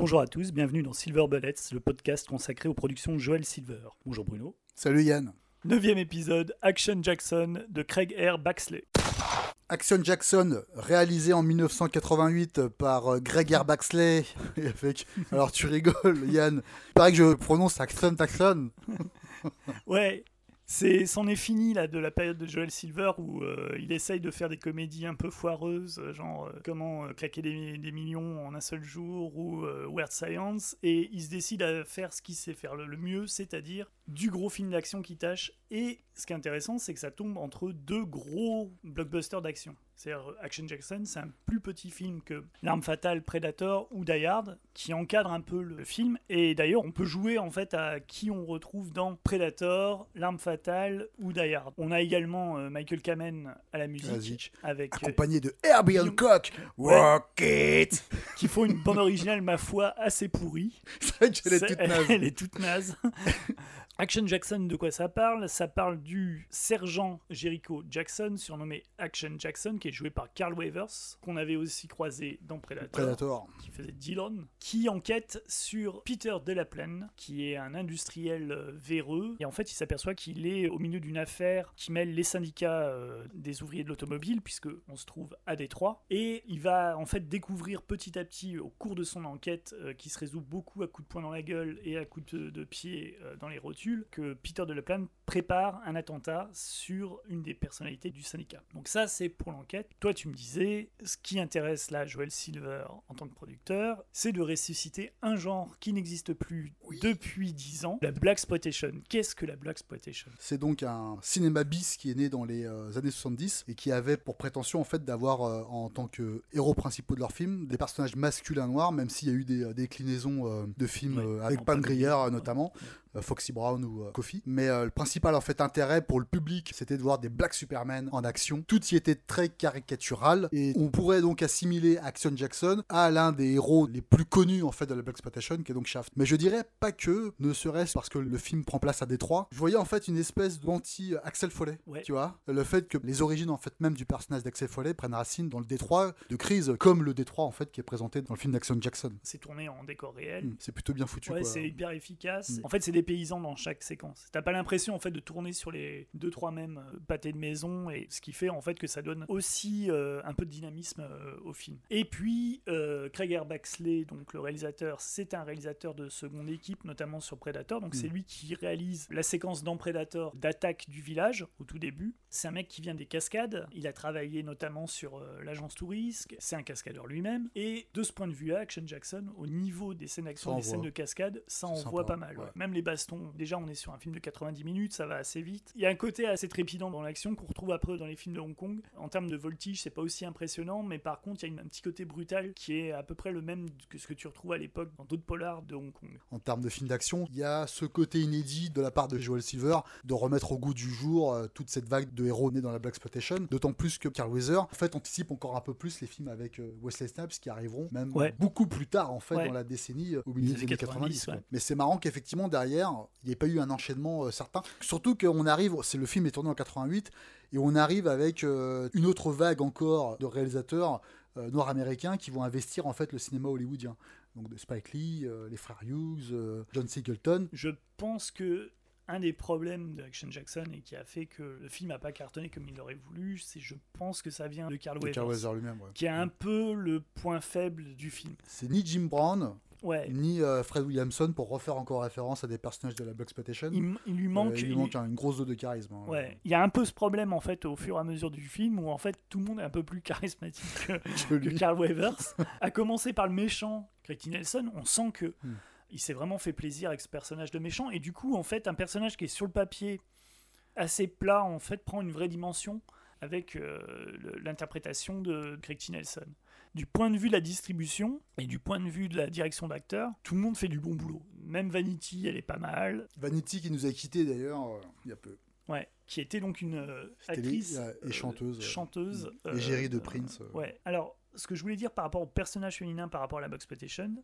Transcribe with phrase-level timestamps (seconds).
[0.00, 3.82] Bonjour à tous, bienvenue dans Silver Bullets, le podcast consacré aux productions Joel Silver.
[4.06, 4.56] Bonjour Bruno.
[4.74, 5.34] Salut Yann.
[5.66, 8.38] Neuvième épisode, Action Jackson de Craig R.
[8.38, 8.86] Baxley.
[9.68, 13.66] Action Jackson, réalisé en 1988 par euh, Greg R.
[13.66, 14.24] Baxley.
[14.56, 15.06] Avec...
[15.32, 16.62] Alors tu rigoles, Yann.
[16.88, 18.70] Il paraît que je prononce Action Jackson.
[19.86, 20.24] ouais,
[20.72, 24.20] c'est, c'en est fini là de la période de Joel Silver où euh, il essaye
[24.20, 28.54] de faire des comédies un peu foireuses, euh, genre euh, comment claquer des, millions en
[28.54, 32.54] un seul jour ou Weird Science, et il se décide à faire ce qu'il sait
[32.54, 35.52] faire le mieux, c'est-à-dire du gros film d'action qui tâche.
[35.70, 39.76] Et ce qui est intéressant, c'est que ça tombe entre deux gros blockbusters d'action.
[39.94, 44.58] C'est-à-dire Action Jackson, c'est un plus petit film que L'arme fatale, Predator ou Die Hard,
[44.72, 46.16] qui encadre un peu le film.
[46.30, 51.06] Et d'ailleurs, on peut jouer en fait à qui on retrouve dans Predator, L'arme fatale
[51.18, 51.74] ou Die Hard.
[51.76, 56.50] On a également euh, Michael Kamen à la musique, avec euh, accompagné de Herbie Hancock,
[56.78, 58.02] Rocket,
[58.36, 60.80] qui font une bande originale ma foi assez pourrie.
[61.00, 62.06] C'est vrai qu'elle est, toute naze.
[62.08, 62.96] Elle est toute naze.
[64.00, 65.46] Action Jackson, de quoi ça parle?
[65.46, 71.18] Ça parle du sergent Jericho Jackson, surnommé Action Jackson, qui est joué par Carl Weathers,
[71.20, 77.10] qu'on avait aussi croisé dans Predator, Predator, qui faisait Dillon, qui enquête sur Peter Delaplane,
[77.16, 80.98] qui est un industriel euh, véreux, et en fait il s'aperçoit qu'il est au milieu
[80.98, 85.36] d'une affaire qui mêle les syndicats euh, des ouvriers de l'automobile, puisque on se trouve
[85.44, 89.26] à Détroit, et il va en fait découvrir petit à petit au cours de son
[89.26, 92.06] enquête, euh, qui se résout beaucoup à coups de poing dans la gueule et à
[92.06, 97.42] coups de, de pied dans les rotules, que Peter Delaplane prépare un attentat sur une
[97.42, 98.62] des personnalités du syndicat.
[98.74, 99.88] Donc ça, c'est pour l'enquête.
[100.00, 104.32] Toi, tu me disais, ce qui intéresse là Joel Silver en tant que producteur, c'est
[104.32, 108.90] de ressusciter un genre qui n'existe plus depuis 10 ans, la Black Exploitation.
[109.08, 110.30] Qu'est-ce que la Black Exploitation?
[110.38, 113.92] C'est donc un cinéma bis qui est né dans les euh, années 70 et qui
[113.92, 117.66] avait pour prétention en fait d'avoir euh, en tant que héros principaux de leur film
[117.66, 121.64] des personnages masculins noirs, même s'il y a eu des euh, déclinaisons de films avec
[121.64, 122.72] Pam Grier notamment.
[123.20, 124.42] Foxy Brown ou Kofi.
[124.46, 128.08] Mais le principal en fait intérêt pour le public, c'était de voir des Black Superman
[128.12, 128.62] en action.
[128.66, 133.54] Tout y était très caricatural et on pourrait donc assimiler Action Jackson à l'un des
[133.54, 136.12] héros les plus connus en fait de la Black Exploitation, qui est donc Shaft.
[136.16, 139.48] Mais je dirais pas que, ne serait-ce parce que le film prend place à Détroit.
[139.52, 143.22] Je voyais en fait une espèce d'anti Axel Foley, tu vois, le fait que les
[143.22, 146.74] origines en fait même du personnage d'Axel Foley prennent racine dans le Détroit de crise,
[146.78, 149.12] comme le Détroit en fait qui est présenté dans le film d'Action Jackson.
[149.22, 150.46] C'est tourné en décor réel.
[150.46, 151.32] Hmm, c'est plutôt bien foutu.
[151.32, 152.58] Ouais, c'est hyper efficace.
[152.58, 152.66] Hmm.
[152.66, 154.26] En fait, c'est des paysans dans chaque séquence.
[154.32, 157.38] T'as pas l'impression en fait de tourner sur les deux trois mêmes euh, pâtés de
[157.38, 160.50] maison et ce qui fait en fait que ça donne aussi euh, un peu de
[160.50, 161.78] dynamisme euh, au film.
[161.90, 162.62] Et puis
[163.12, 163.44] Craig R.
[163.44, 167.80] Baxley, donc le réalisateur, c'est un réalisateur de seconde équipe, notamment sur Predator.
[167.80, 168.12] Donc c'est mm.
[168.12, 172.14] lui qui réalise la séquence dans Predator d'attaque du village au tout début.
[172.28, 173.66] C'est un mec qui vient des cascades.
[173.72, 176.36] Il a travaillé notamment sur l'agence Tourisque.
[176.38, 177.48] C'est un cascadeur lui-même.
[177.54, 180.82] Et de ce point de vue-là, Action Jackson, au niveau des scènes d'action, des scènes
[180.82, 182.36] de cascade, ça en voit pas mal.
[182.54, 182.82] Même les
[183.36, 185.72] Déjà, on est sur un film de 90 minutes, ça va assez vite.
[185.74, 188.34] Il y a un côté assez trépidant dans l'action qu'on retrouve après dans les films
[188.34, 188.80] de Hong Kong.
[188.96, 191.66] En termes de voltige, c'est pas aussi impressionnant, mais par contre, il y a un
[191.66, 194.52] petit côté brutal qui est à peu près le même que ce que tu retrouves
[194.52, 196.18] à l'époque dans d'autres polars de Hong Kong.
[196.30, 199.18] En termes de films d'action, il y a ce côté inédit de la part de
[199.18, 202.60] Joel Silver de remettre au goût du jour euh, toute cette vague de héros nés
[202.60, 205.74] dans la Black Exploitation, d'autant plus que Carl Weather en fait anticipe encore un peu
[205.74, 209.34] plus les films avec euh, Wesley Snipes qui arriveront même beaucoup plus tard en fait
[209.34, 211.28] dans la décennie euh, au milieu des années 90.
[211.52, 212.79] Mais c'est marrant qu'effectivement derrière,
[213.22, 214.62] il n'y ait pas eu un enchaînement certain.
[214.80, 217.10] Surtout qu'on arrive, c'est le film est tourné en 88
[217.52, 221.00] et on arrive avec une autre vague encore de réalisateurs
[221.36, 223.96] noirs américains qui vont investir en fait le cinéma hollywoodien
[224.36, 227.48] donc de Spike Lee, euh, les frères Hughes, euh, John Singleton.
[227.52, 228.72] Je pense que
[229.08, 232.48] un des problèmes d'Action Jackson et qui a fait que le film n'a pas cartonné
[232.48, 236.04] comme il l'aurait voulu, c'est je pense que ça vient de Carl Weathers, lui-même, qui
[236.04, 238.36] est un peu le point faible du film.
[238.46, 240.08] C'est ni Jim Brown, Ouais.
[240.10, 243.70] ni euh, Fred Williamson pour refaire encore référence à des personnages de la Black Exploitation.
[243.72, 245.94] Il, il, lui manque, il lui manque une grosse dose de charisme.
[245.94, 246.08] Hein.
[246.08, 246.38] Ouais.
[246.44, 248.42] Il y a un peu ce problème en fait au fur et à mesure du
[248.42, 251.78] film où en fait tout le monde est un peu plus charismatique que, que Carl
[251.78, 252.34] Weathers.
[252.60, 255.54] à commencer par le méchant Craig Nelson, on sent que hmm.
[255.90, 258.68] il s'est vraiment fait plaisir avec ce personnage de méchant et du coup en fait
[258.68, 260.00] un personnage qui est sur le papier
[260.76, 262.80] assez plat en fait prend une vraie dimension
[263.20, 263.78] avec euh,
[264.42, 266.26] l'interprétation de Craig Nelson.
[266.74, 269.66] Du point de vue de la distribution et du point de vue de la direction
[269.68, 271.22] d'acteur, tout le monde fait du bon boulot.
[271.42, 273.08] Même Vanity, elle est pas mal.
[273.18, 275.36] Vanity qui nous a quittés d'ailleurs euh, il y a peu.
[275.68, 278.60] Ouais, qui était donc une euh, actrice et chanteuse.
[278.60, 279.30] chanteuse.
[279.52, 280.40] Égérie de Prince.
[280.54, 280.80] ouais.
[280.84, 283.48] Alors, ce que je voulais dire par rapport au personnage féminin, par rapport à la
[283.48, 284.22] Box Exploitation,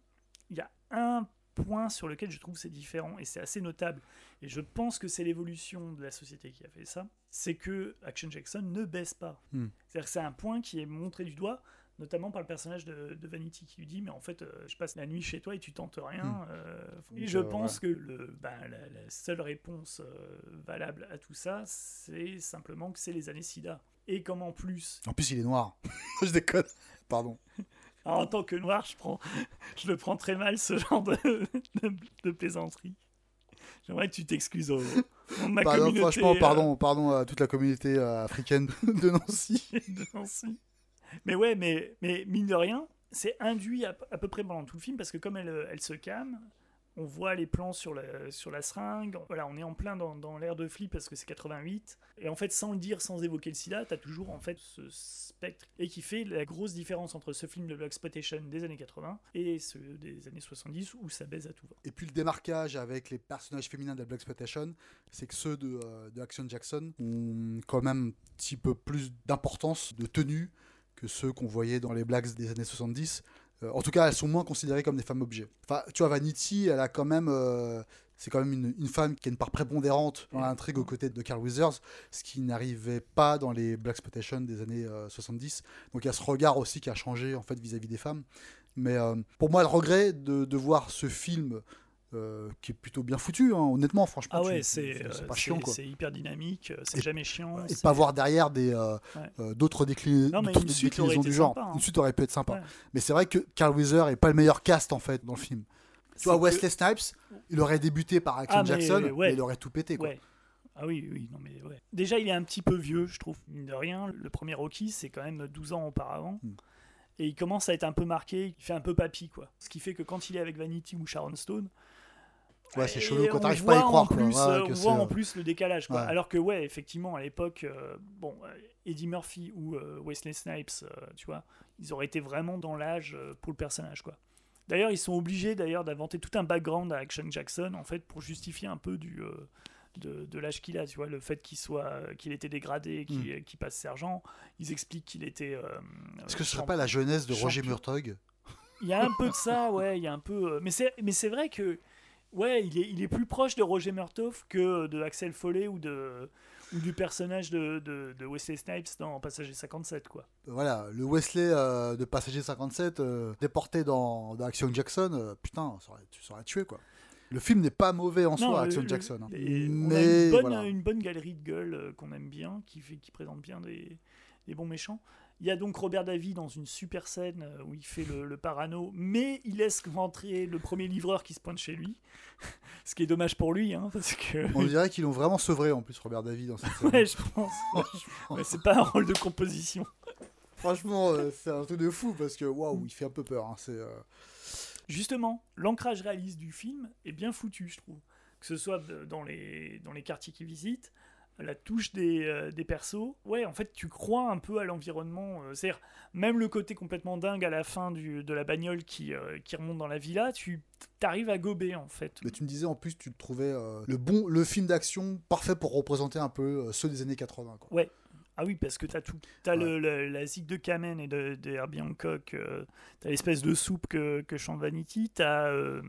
[0.50, 1.28] il y a un
[1.64, 4.00] point sur lequel je trouve c'est différent et c'est assez notable.
[4.42, 7.08] Et je pense que c'est l'évolution de la société qui a fait ça.
[7.30, 9.42] C'est que Action Jackson ne baisse pas.
[9.52, 9.68] Hmm.
[9.88, 11.62] C'est-à-dire que c'est un point qui est montré du doigt
[11.98, 14.76] notamment par le personnage de, de Vanity qui lui dit mais en fait euh, je
[14.76, 16.46] passe la nuit chez toi et tu tentes rien Hmm.
[16.50, 16.84] euh,
[17.16, 21.32] et je euh, pense que le, bah, la, la seule réponse euh, valable à tout
[21.32, 25.40] ça c'est simplement que c'est les années SIDA et comme en plus En plus, il
[25.40, 25.76] est noir.
[26.22, 26.64] je déconne.
[27.08, 27.38] Pardon.
[28.06, 29.20] Alors, en tant que noir je prends
[29.76, 31.16] je le prends très mal ce genre de,
[31.82, 31.92] de,
[32.24, 32.94] de plaisanterie
[33.86, 34.80] j'aimerais que tu t'excuses au,
[35.38, 39.10] au- ma Pardon, communauté franchement, euh, pardon, pardon à toute la communauté euh, africaine de
[39.10, 39.68] Nancy.
[39.88, 40.58] de Nancy.
[41.26, 44.76] Mais ouais, mais, mais mine de rien, c'est induit à, à peu près pendant tout
[44.76, 46.40] le film parce que comme elle, elle se calme,
[46.96, 49.16] on voit les plans sur la, sur la seringue.
[49.28, 51.98] On est en plein dans, dans l'ère de flip parce que c'est 88.
[52.18, 54.82] Et en fait, sans le dire, sans évoquer le sida, t'as toujours en fait ce
[54.88, 55.66] spectre.
[55.78, 59.58] Et qui fait la grosse différence entre ce film de l'exploitation des années 80 et
[59.58, 61.76] ceux des années 70 où ça baise à tout va.
[61.84, 64.74] Et puis le démarquage avec les personnages féminins de la Black Exploitation,
[65.10, 69.12] c'est que ceux de, euh, de Action Jackson ont quand même un petit peu plus
[69.26, 70.50] d'importance, de tenue,
[70.94, 73.22] que ceux qu'on voyait dans les Blacks des années 70.
[73.62, 75.48] Euh, en tout cas, elles sont moins considérées comme des femmes objets.
[75.64, 77.28] Enfin, tu vois, Vanity, elle a quand même.
[77.28, 77.82] euh,
[78.18, 81.10] c'est quand même une, une femme qui a une part prépondérante dans l'intrigue aux côtés
[81.10, 81.80] de Carl Weathers,
[82.10, 85.62] ce qui n'arrivait pas dans les Black Exploitation des années euh, 70.
[85.92, 88.22] Donc il y a ce regard aussi qui a changé en fait vis-à-vis des femmes.
[88.74, 91.60] Mais euh, pour moi, le regret de, de voir ce film
[92.14, 95.34] euh, qui est plutôt bien foutu, hein, honnêtement, franchement, Ah ouais, c'est c'est euh, pas
[95.34, 95.72] chiant quoi.
[95.74, 97.64] c'est hyper dynamique, euh, c'est jamais chiant.
[97.66, 99.54] Et pas voir derrière des euh, Ouais.
[99.54, 100.30] d'autres déclin...
[100.30, 101.54] Déclinaisons du genre.
[101.54, 101.72] sympa, hein.
[101.74, 102.54] Une suite aurait pu être sympa.
[102.54, 102.60] Ouais.
[102.94, 105.38] Mais c'est vrai que Carl Weathers est pas le meilleur cast en fait dans le
[105.40, 105.64] film.
[106.18, 107.14] Tu vois, que- Wesley Snipes,
[107.50, 109.28] il aurait débuté par Action Ah, mais Jackson, ouais.
[109.28, 110.08] mais il aurait tout pété quoi.
[110.10, 110.20] Ouais.
[110.76, 111.80] Ah oui, oui, non mais ouais.
[111.92, 113.36] Déjà, il est un petit peu vieux, je trouve.
[113.48, 116.38] Mine de rien, le premier Rocky, c'est quand même 12 ans auparavant.
[116.42, 116.50] Mm.
[117.18, 119.50] Et il commence à être un peu marqué, il fait un peu papy, quoi.
[119.58, 121.68] Ce qui fait que quand il est avec Vanity ou Sharon Stone.
[122.76, 124.02] Ouais, c'est chelou quand on t'arrives pas à y croire.
[124.02, 124.16] En quoi.
[124.16, 126.02] plus, Ouais, on voit en plus le décalage, quoi.
[126.02, 126.08] Ouais.
[126.08, 128.48] Alors que, ouais, effectivement, à l'époque, euh, bon, euh,
[128.84, 131.44] Eddie Murphy ou euh, Wesley Snipes, euh, tu vois,
[131.78, 134.16] ils auraient été vraiment dans l'âge pour le personnage, quoi.
[134.68, 138.20] D'ailleurs, ils sont obligés d'ailleurs d'inventer tout un background à Action Jackson en fait pour
[138.20, 139.22] justifier un peu du
[139.96, 143.44] de, de l'âge qu'il a, tu vois, le fait qu'il soit qu'il était dégradé, qu'il
[143.44, 144.24] qu'il passe sergent.
[144.58, 145.52] Ils expliquent qu'il était.
[146.26, 147.62] Est-ce que ce serait pas la jeunesse de Roger.
[147.62, 148.16] Murtaugh?
[148.82, 149.98] Il y a un peu de ça, ouais.
[149.98, 150.58] Il y a un peu.
[150.60, 151.78] Mais c'est mais c'est vrai que
[152.32, 155.78] ouais, il est il est plus proche de Roger Murtaugh que de Axel Foley ou
[155.78, 156.30] de
[156.72, 160.26] ou du personnage de, de, de Wesley Snipes dans Passager 57, quoi.
[160.48, 165.76] Voilà, le Wesley euh, de Passager 57 euh, déporté dans, dans Action Jackson, euh, putain,
[165.80, 166.80] ça aurait, tu serais tué quoi.
[167.30, 169.18] Le film n'est pas mauvais en soi, Action le- Jackson.
[169.22, 169.28] hein.
[169.32, 170.64] et on a Mais une bonne, voilà.
[170.64, 173.96] une bonne galerie de gueules qu'on aime bien, qui, fait, qui présente bien des,
[174.48, 175.00] des bons méchants.
[175.40, 178.24] Il y a donc Robert Davy dans une super scène euh, où il fait le,
[178.24, 181.94] le parano, mais il laisse rentrer le premier livreur qui se pointe chez lui.
[182.84, 184.46] Ce qui est dommage pour lui, hein, parce que.
[184.54, 186.88] On dirait qu'ils l'ont vraiment sevré en plus, Robert David dans cette scène.
[186.90, 187.52] ouais, je pense.
[188.30, 189.84] Ouais, c'est pas un rôle de composition.
[190.56, 193.44] Franchement, euh, c'est un truc de fou parce que waouh, il fait un peu peur.
[193.46, 193.88] hein, c'est, euh,
[194.88, 197.98] Justement, l'ancrage réaliste du film est bien foutu, je trouve.
[198.40, 200.92] Que ce soit dans les, dans les quartiers qu'il visite,
[201.38, 203.14] la touche des, euh, des persos.
[203.24, 205.42] Ouais, en fait, tu crois un peu à l'environnement.
[205.42, 205.80] euh, C'est-à-dire,
[206.14, 209.56] même le côté complètement dingue à la fin du, de la bagnole qui, euh, qui
[209.56, 210.62] remonte dans la villa, tu
[211.02, 212.20] arrives à gober, en fait.
[212.24, 213.52] Mais tu me disais en plus, tu le trouvais
[213.86, 217.56] le bon, le film d'action parfait pour représenter un peu ceux des années 80.
[217.60, 217.68] Quoi.
[218.36, 219.18] Ah oui, parce que t'as tout.
[219.42, 222.34] T'as le, le- la zig de Kamen et de, de Herbie Hancock.
[222.34, 222.64] euh,
[223.00, 225.10] t'as l'espèce de soupe que, que chante Vanity.
[225.14, 225.80] T'as euh,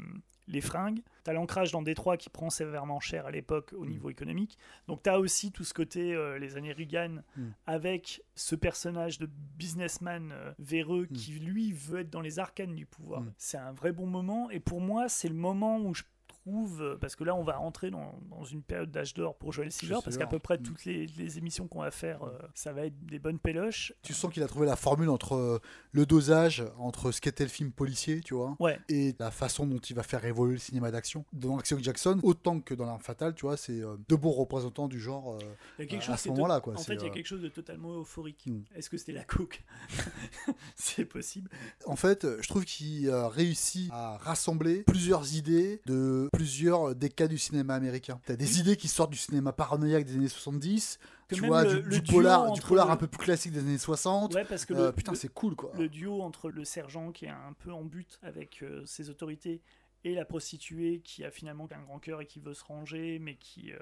[0.48, 1.02] les fringues.
[1.26, 4.58] T'as l'ancrage dans Détroit qui prend sévèrement cher à l'époque au niveau économique.
[4.88, 7.48] Donc t'as aussi tout ce côté, euh, les années Reagan, Mm.
[7.66, 9.28] avec ce personnage de
[9.58, 11.14] businessman euh, véreux Mm.
[11.14, 13.22] qui, lui, veut être dans les arcanes du pouvoir.
[13.24, 13.34] Mm.
[13.38, 14.50] C'est un vrai bon moment.
[14.50, 16.04] Et pour moi, c'est le moment où je
[16.48, 19.52] trouve, euh, parce que là on va rentrer dans, dans une période d'âge d'or pour
[19.54, 20.64] Joel Silver, parce qu'à peu près Mm.
[20.64, 23.94] toutes les, les émissions qu'on va faire, euh, ça va être des bonnes péloches.
[24.02, 25.60] Tu sens qu'il a trouvé la formule entre euh,
[25.92, 29.78] le dosage, entre ce qu'était le film policier, tu vois, Ouais, et la façon dont
[29.78, 31.26] il va faire évoluer le cinéma d'action.
[31.34, 34.88] Dans Action Jackson, autant que dans L'Arme Fatale, tu vois, c'est euh, deux bons représentants
[34.88, 35.40] du genre euh,
[35.80, 36.62] il y a quelque à chose ce moment-là.
[36.62, 36.74] Quoi.
[36.76, 38.46] En fait, il y a quelque chose de totalement euphorique.
[38.48, 38.62] Mm.
[38.76, 39.64] Est-ce que c'était la coke
[40.76, 41.50] C'est possible.
[41.86, 47.28] En fait, je trouve qu'il a réussi à rassembler plusieurs idées de plusieurs des cas
[47.28, 48.20] du cinéma américain.
[48.26, 51.82] T'as des idées qui sortent du cinéma paranoïaque des années 70, Que tu vois, le-
[51.82, 54.36] du, le du polar, du entre polar le- un peu plus classique des années 60.
[54.36, 55.72] Ouais, parce que Euh, le, putain, c'est cool quoi.
[55.76, 59.62] le duo entre le sergent qui est un peu en but avec euh, ses autorités
[60.04, 63.36] et la prostituée qui a finalement un grand cœur et qui veut se ranger, mais
[63.36, 63.80] qui, euh,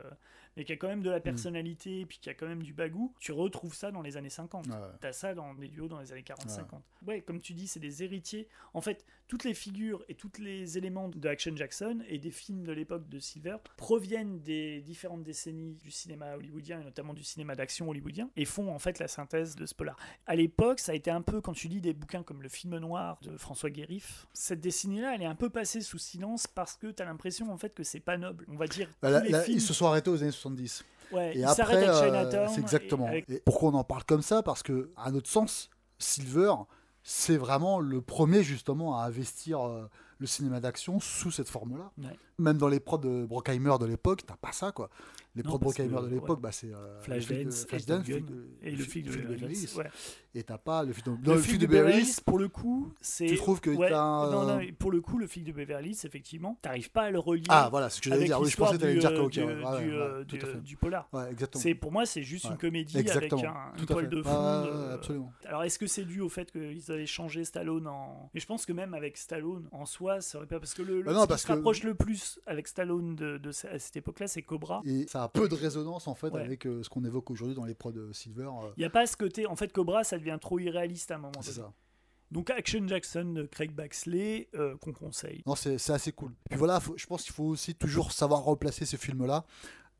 [0.58, 2.74] et qui a quand même de la personnalité, et puis qui a quand même du
[2.74, 4.68] bagou, tu retrouves ça dans les années 50.
[4.68, 4.74] Ouais.
[5.02, 6.80] T'as ça dans des duos dans les années 40-50.
[7.08, 7.22] Ouais.
[7.22, 8.48] comme tu dis, c'est des héritiers.
[8.74, 12.64] En fait, toutes les figures et tous les éléments de Action Jackson et des films
[12.64, 17.56] de l'époque de Silver proviennent des différentes décennies du cinéma hollywoodien et notamment du cinéma
[17.56, 19.98] d'action hollywoodien et font en fait la synthèse de ce polar.
[20.26, 22.78] À l'époque, ça a été un peu, quand tu lis des bouquins comme Le film
[22.78, 26.88] noir de François Guérif, cette décennie-là, elle est un peu passée sous silence parce que
[26.88, 28.46] t'as l'impression en fait que c'est pas noble.
[28.50, 28.90] On va dire.
[29.02, 30.86] Bah, tous là- les là, films- Ils se sont arrêtés aux années 70.
[31.12, 33.06] Ouais, Et après, euh, c'est exactement.
[33.08, 34.42] et avec- Et pourquoi on en parle comme ça?
[34.44, 36.54] Parce que, à notre sens, Silver,
[37.04, 39.88] c'est vraiment le premier justement à investir euh,
[40.18, 41.92] le cinéma d'action sous cette forme-là.
[42.00, 42.18] Ouais.
[42.40, 44.90] Même dans les prods de Brockheimer de l'époque, t'as pas ça quoi.
[45.36, 46.44] Les Non, Brockheimer de l'époque, ouais.
[46.44, 49.70] bah, c'est euh, Flashdance et Flashdance, le flic de, Hills.
[49.76, 49.90] ouais.
[50.34, 51.90] Et t'as pas le flic de, Le flic de.
[51.90, 53.26] Hills, pour le coup, c'est.
[53.26, 55.90] Tu trouves que Ouais, t'as un- non, non, pour le coup, le flic de Beverly
[55.90, 57.44] Hills, effectivement, t'arrives pas à le relier.
[57.50, 58.40] Ah voilà, c'est ce que j'allais dire.
[58.40, 61.10] Oui, je pensais que t'allais dire que euh, du, euh, du, polar.
[61.12, 61.62] Ouais, exactement.
[61.62, 63.42] C'est pour moi, c'est juste une comédie Exactement.
[63.42, 64.08] avec un, fait.
[64.08, 64.92] de fond.
[64.94, 65.34] Absolument.
[65.46, 68.30] Alors, est-ce que c'est dû au fait qu'ils avaient changé Stallone en.
[68.34, 70.60] Mais je pense que même avec Stallone en soi, ça aurait pas.
[70.60, 73.18] Parce que le, Bah ce qui se rapproche le plus avec Stallone
[73.70, 74.82] à cette époque-là, c'est Cobra.
[74.86, 76.42] Et ça a peu de résonance en fait Ouais.
[76.42, 78.44] avec euh, ce qu'on évoque aujourd'hui dans les prods de Silver.
[78.64, 79.46] euh, Il n'y a pas ce côté.
[79.48, 81.72] En fait, Cobra, ça devient trop irréaliste à un moment c'est ça.
[82.32, 85.44] Donc, Action Jackson de Craig Baxley, euh, qu'on conseille.
[85.46, 86.34] Non, c'est assez cool.
[86.50, 89.46] Puis voilà, faut- je pense qu'il faut aussi toujours savoir replacer ce film-là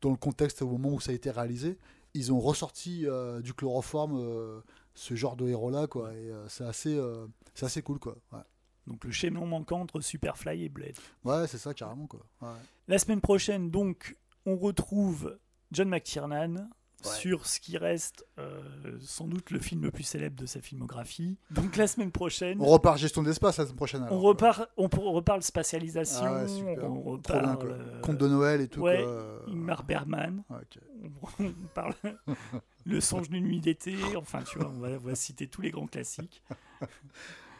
[0.00, 1.78] dans le contexte au moment où ça a été réalisé.
[2.14, 4.60] Ils ont ressorti euh, du chloroforme euh,
[4.94, 6.12] ce genre de héros-là, quoi.
[6.14, 8.16] Et euh, c'est assez, euh, c'est assez cool, quoi.
[8.32, 8.40] Ouais,
[8.88, 10.96] Donc, le chaînon manquant entre Superfly et Blade.
[11.24, 12.26] Ouais, c'est ça, carrément, quoi.
[12.42, 12.48] Ouais.
[12.88, 15.38] La semaine prochaine, donc, on retrouve
[15.72, 16.68] John McTiernan
[17.04, 17.12] Ouais.
[17.12, 18.62] sur ce qui reste euh,
[19.02, 21.36] sans doute le film le plus célèbre de sa filmographie.
[21.50, 24.02] Donc la semaine prochaine, On repart gestion d'espace la semaine prochaine.
[24.04, 26.90] on alors, repart, on pour- reparle spatialisation, Ah ouais, super.
[26.90, 27.68] on Trop reparle bien, quoi.
[27.68, 29.42] euh, Conte de Noël et tout, ouais, quoi.
[29.46, 31.94] Ingmar Bergman, on, on parle
[32.86, 35.70] Le songe d'une nuit d'été, enfin tu vois, on va, on va citer tous les
[35.70, 36.42] grands classiques.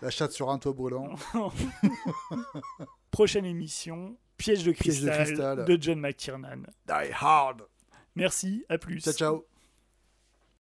[0.01, 1.15] La chatte sur un toit brûlant.
[3.11, 5.65] Prochaine émission, Piège de Piège de cristal, cristal.
[5.65, 6.67] de John McTiernan.
[6.87, 7.63] Die hard.
[8.15, 9.01] Merci, à plus.
[9.01, 9.47] Ciao, ciao.